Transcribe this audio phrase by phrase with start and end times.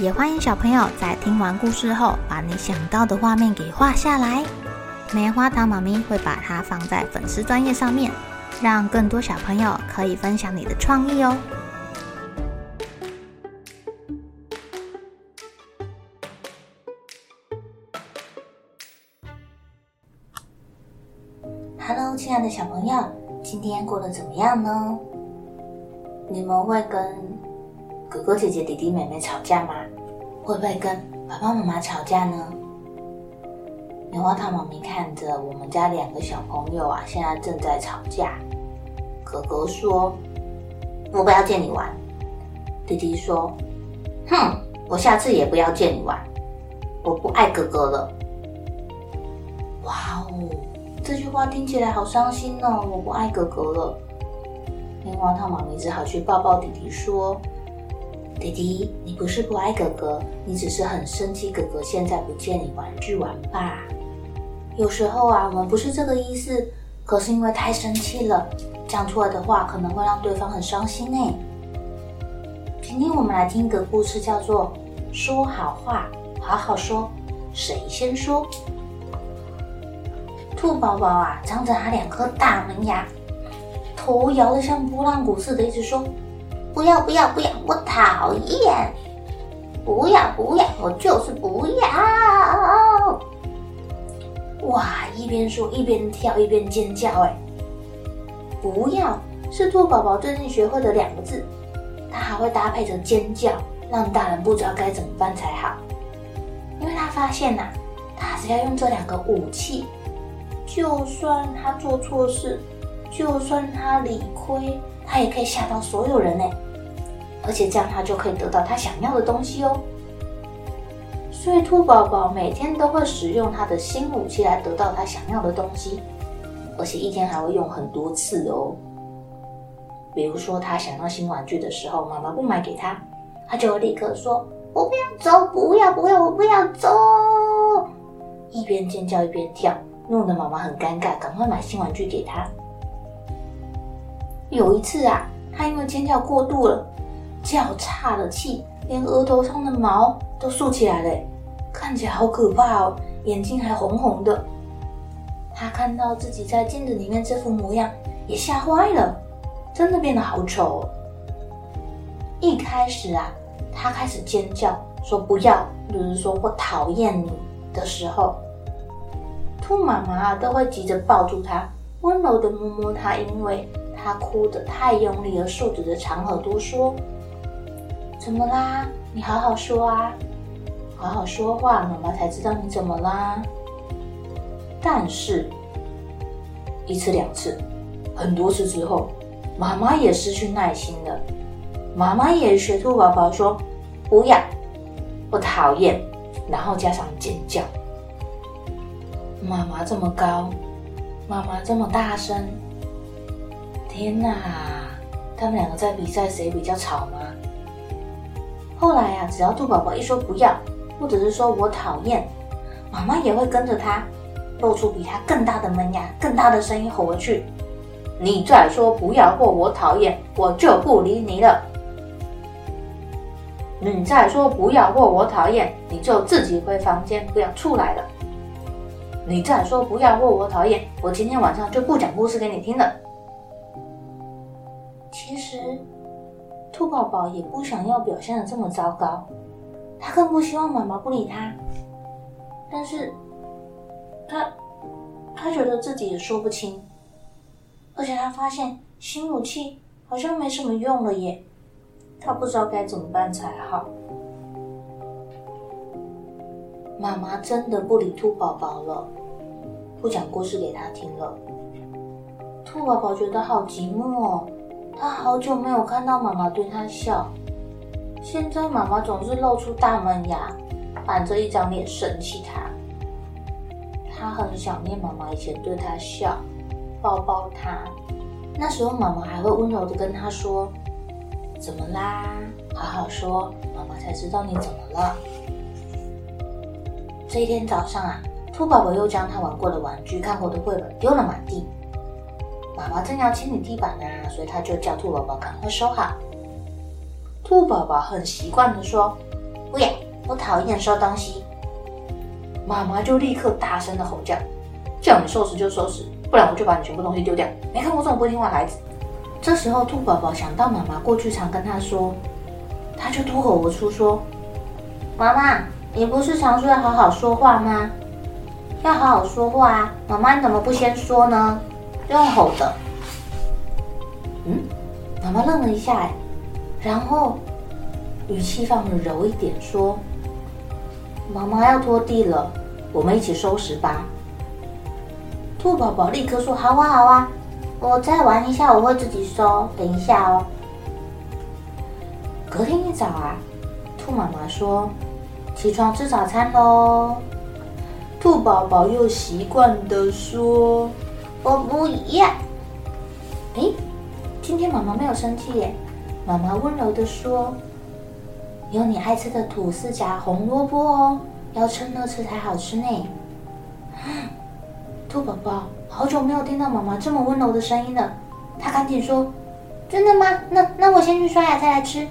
[0.00, 4.44] 也欢迎小朋友在听完故事后，把你想到的画面给画下来。
[5.12, 8.10] 棉花糖妈咪会把它放在粉丝专页上面，
[8.60, 11.36] 让更多小朋友可以分享你的创意哦。
[21.78, 23.04] Hello，亲爱的小朋友，
[23.44, 24.98] 今天过得怎么样呢？
[26.28, 27.00] 你们会跟
[28.08, 29.74] 哥哥姐姐、弟弟妹妹吵架吗？
[30.44, 30.94] 会不会跟
[31.26, 32.52] 爸爸妈妈吵架呢？
[34.10, 38.38] 棉花糖妈咪看着我们家两个小朋友啊，现在正在吵架。
[39.24, 40.14] 哥哥说
[41.12, 41.90] ：“我不要见你玩。”
[42.86, 43.50] 弟弟说
[44.28, 46.22] ：“哼，我下次也不要见你玩。
[47.02, 48.12] 我不爱哥哥了。”
[49.82, 49.94] 哇
[50.28, 50.50] 哦！
[51.02, 52.86] 这句话听起来好伤心哦！
[52.92, 53.98] 我不爱哥哥了。
[55.02, 57.40] 棉花糖妈咪只好去抱抱弟弟，说
[58.34, 63.78] ：“弟弟，你不是不爱哥哥，你只是很生气，哥哥现在不见你玩具玩吧？
[64.76, 66.66] 有时候啊，我们不是这个意思，
[67.04, 68.46] 可是因为太生气了，
[68.88, 71.34] 讲出来的话可能会让对方很伤心呢。
[72.82, 74.72] 今天我们来听一个故事，叫做
[75.14, 76.08] 《说好话，
[76.40, 77.10] 好好说，
[77.52, 78.46] 谁先说》。
[80.56, 83.06] 兔宝宝啊，张着他两颗大门牙，
[83.96, 86.04] 头摇得像拨浪鼓似的，一直说
[86.74, 88.92] ：“不要不要不要，我讨厌！
[89.84, 93.20] 不要不要，我就是不要！”
[94.68, 97.10] 哇，一边说一边跳，一边尖叫。
[97.22, 97.36] 哎，
[98.60, 99.18] 不要
[99.52, 101.44] 是兔宝宝最近学会的两个字，
[102.10, 103.52] 它还会搭配着尖叫，
[103.90, 105.74] 让大人不知道该怎么办才好。
[106.80, 107.72] 因为他发现呐、啊，
[108.16, 109.84] 他只要用这两个武器。
[110.66, 112.58] 就算他做错事，
[113.10, 116.44] 就算他理亏，他也可以吓到所有人呢。
[117.46, 119.80] 而且这样他就可以得到他想要的东西哦。
[121.30, 126.00] 所以兔宝宝每天都会使用他的新武器来得到他想要的东西，
[126.78, 128.74] 而且一天还会用很多次哦。
[130.14, 132.96] 比如说他想要新玩具的时候，妈妈不买给他，
[133.46, 136.88] 他就会立刻说：“我不要走，不要不要，我不要走！”
[138.50, 139.74] 一边尖叫一边跳。
[140.06, 142.46] 弄得妈妈很尴尬，赶快买新玩具给他。
[144.50, 146.86] 有一次啊，他因为尖叫过度了，
[147.44, 151.20] 叫岔了气，连额头上的毛都竖起来了，
[151.72, 154.44] 看起来好可怕哦，眼睛还红红的。
[155.54, 157.88] 他看到自己在镜子里面这副模样，
[158.26, 159.14] 也吓坏了，
[159.72, 160.88] 真的变得好丑哦。
[162.40, 163.30] 一开始啊，
[163.72, 167.30] 他开始尖叫说不要，就是说我讨厌你
[167.72, 168.34] 的时候。
[169.62, 171.66] 兔妈妈都会急着抱住他，
[172.02, 173.66] 温柔地摸摸他，因为
[173.96, 176.94] 他哭得太用力而竖着的长耳朵说
[178.24, 178.86] ：“怎么啦？
[179.12, 180.14] 你好好说啊，
[180.96, 183.42] 好好说话，妈妈才知道你怎么啦。”
[184.80, 185.50] 但是，
[186.86, 187.58] 一次两次，
[188.16, 189.10] 很多次之后，
[189.58, 191.20] 妈妈也失去耐心了。
[191.94, 193.60] 妈妈也学兔宝宝说
[194.08, 194.38] ：“不要，
[195.30, 196.00] 我讨厌。”
[196.48, 197.60] 然后加上尖叫。
[199.42, 200.48] 妈妈这么高，
[201.28, 202.48] 妈妈这么大声，
[203.86, 204.34] 天哪！
[205.36, 207.18] 他们两个在比赛谁比较吵吗？
[208.78, 210.54] 后来呀、只要兔宝宝一说不要，
[211.00, 212.28] 或者是说我讨厌，
[212.90, 214.02] 妈妈也会跟着他，
[214.60, 217.44] 露出比他更大的门牙，更大的声音吼回去
[218.20, 221.62] ：“你再说不要或我讨厌，我就不理你了。
[223.80, 228.02] 你再说不要或我讨厌，你就自己回房间，不要出来了。”
[229.26, 232.92] 你再说不要或我讨厌，我今天晚上就不讲故事给你听了。
[235.10, 235.58] 其实，
[236.74, 239.24] 兔宝宝也不想要表现得这么糟糕，
[240.00, 241.54] 他更不希望妈妈不理他。
[242.68, 243.12] 但是，
[244.28, 244.52] 他
[245.36, 246.82] 他觉得自己也说不清，
[247.94, 249.78] 而且他发现新武器
[250.08, 251.44] 好像没什么用了耶，
[252.20, 253.84] 他不知道该怎么办才好。
[256.98, 259.06] 妈妈真的不理兔宝宝了，
[260.02, 261.38] 不讲故事给他听了。
[262.64, 264.48] 兔宝宝觉得好寂寞哦，
[264.98, 267.28] 他好久没有看到妈妈对他笑，
[268.22, 270.50] 现在妈妈总是露出大门牙，
[271.04, 272.62] 板着一张脸生气他。
[274.16, 276.38] 他很想念妈妈以前对他笑，
[277.02, 277.78] 抱抱他。
[278.56, 280.72] 那时候妈妈还会温柔地跟他说
[281.60, 282.24] ：“怎么啦？
[282.74, 285.16] 好好说，妈妈才知道你怎么了。”
[287.28, 291.66] 这一天早上啊，兔宝宝又将他玩过的玩具、看过的绘本丢了满地。
[292.76, 296.12] 妈妈正要清理地板呢，所以他就叫兔宝宝赶快收好。
[297.44, 299.16] 兔宝宝很习惯的说
[299.70, 299.88] ：“不要，
[300.26, 301.44] 我讨厌收东西。”
[302.66, 304.34] 妈妈就立刻大声的吼叫
[305.00, 308.78] ：“叫你收拾就收拾，不然我就把你全部东西丢掉！”没看过这种不听话孩子。
[309.42, 312.14] 这时候，兔宝宝想到妈妈过去常跟他说，
[312.96, 314.22] 他就脱口而出说
[315.18, 315.58] ：“妈妈，
[315.92, 317.90] 你不是常说要好好说话吗？
[318.82, 319.92] 要好好说话啊！
[320.08, 321.60] 妈妈，你怎么不先说呢？
[322.08, 322.72] 用吼的。”
[324.46, 324.62] 嗯，
[325.22, 326.08] 妈妈愣了一下，
[326.80, 327.38] 然后
[328.28, 329.98] 语气放得柔一点说。
[331.32, 332.50] 妈妈要拖地了，
[332.92, 334.04] 我们一起收拾吧。
[335.58, 337.28] 兔宝宝立刻说：“好啊，好啊，
[337.80, 339.66] 我再玩一下，我会自己收。
[339.78, 340.44] 等一下哦。”
[342.50, 343.36] 隔天一早啊，
[343.96, 344.90] 兔妈妈说
[345.56, 347.16] ：“起床吃早餐喽。”
[348.20, 350.90] 兔宝宝又习惯的说
[351.44, 351.86] ：“我不
[352.16, 352.26] 要。”
[353.54, 353.70] 哎，
[354.42, 355.72] 今天妈妈没有生气耶，
[356.26, 357.54] 妈妈温柔地说。
[358.70, 361.20] 有你爱吃的吐司夹红萝卜哦，
[361.52, 363.08] 要趁热吃才好吃呢。
[365.08, 368.10] 兔宝宝好久没有听到妈妈这么温柔的声音了，
[368.58, 369.32] 他赶紧说
[369.88, 370.26] ：“真的吗？
[370.50, 372.08] 那那我先去刷牙再来吃。”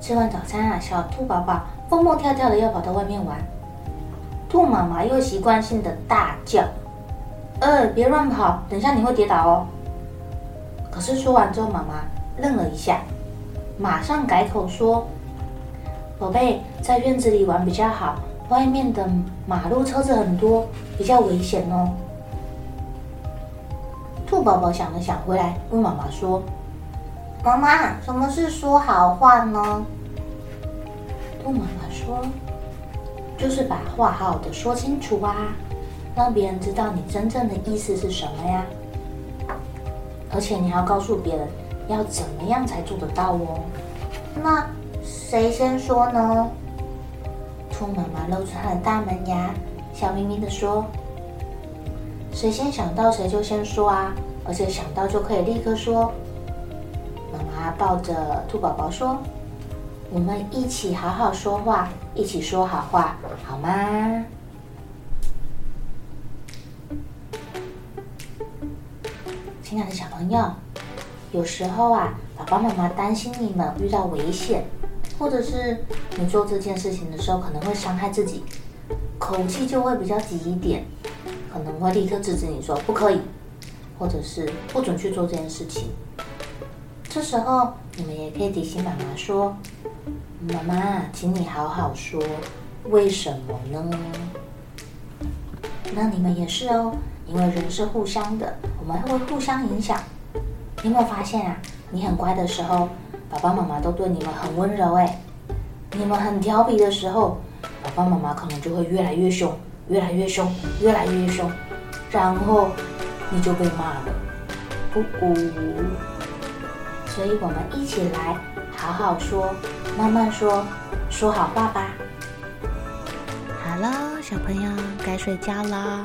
[0.00, 3.38] 吃完早餐啊，小兔宝宝蹦蹦跳跳的要跑到外面玩，
[4.48, 6.64] 兔妈妈又习惯性的大叫
[7.62, 9.66] ：“呃，别乱跑，等一下你会跌倒哦。”
[10.90, 12.02] 可是说完之后，妈妈
[12.38, 12.98] 愣了一下。
[13.78, 15.06] 马上改口说
[16.18, 18.16] ：“宝贝，在院子里玩比较好，
[18.48, 19.08] 外面的
[19.46, 20.66] 马路车子很多，
[20.98, 21.88] 比较危险哦。”
[24.26, 26.42] 兔宝宝想了想，回来问妈妈说
[27.44, 29.84] ：“妈妈，什么是说好话呢？”
[31.44, 32.26] 兔妈妈说
[33.38, 35.34] ：“就是把话好好的说清楚啊，
[36.14, 38.64] 让别人知道你真正的意思是什么呀。
[40.30, 41.48] 而且你还要告诉别人。”
[41.88, 43.58] 要怎么样才做得到哦？
[44.40, 44.64] 那
[45.04, 46.48] 谁先说呢？
[47.72, 49.52] 兔妈妈露出她的大门牙，
[49.92, 50.86] 笑眯眯地说
[52.32, 54.14] ：“谁先想到谁就先说啊！
[54.46, 56.12] 而且想到就可以立刻说。”
[57.32, 59.18] 妈妈抱着兔宝宝说
[60.14, 63.68] ：“我们一起好好说话，一起说好话，好吗？”
[69.72, 70.38] 亲爱的小朋友。
[71.30, 74.66] 有时候啊，爸爸妈妈担心你们遇到危险，
[75.18, 75.82] 或者是
[76.18, 78.44] 你做这件事情的时候可能会伤害自己，
[79.18, 80.84] 口气就会比较急一点，
[81.50, 83.22] 可能会立刻制止你说不可以，
[83.98, 85.88] 或者是不准去做这件事情。
[87.04, 89.56] 这时候你们也可以提醒妈妈说
[90.52, 92.22] ：“妈妈，请你好好说，
[92.90, 93.90] 为什么呢？”
[95.96, 96.94] 那你们也是哦，
[97.26, 98.54] 因为人是互相的，
[98.84, 99.96] 我们会互相影响。
[100.82, 101.56] 你有没有发现啊？
[101.90, 102.88] 你很乖的时候，
[103.30, 105.20] 爸爸妈妈都对你们很温柔哎。
[105.92, 107.40] 你们很调皮的时候，
[107.84, 109.56] 爸爸妈妈可能就会越来越凶，
[109.88, 111.48] 越来越凶，越来越凶，
[112.10, 112.70] 然后
[113.30, 114.04] 你就被骂了。
[114.96, 115.36] 呜呜。
[117.06, 118.36] 所以我们一起来
[118.76, 119.54] 好好说，
[119.96, 120.64] 慢慢说，
[121.08, 121.86] 说好话吧。
[123.62, 124.72] 好了，小朋友
[125.06, 126.04] 该睡觉了，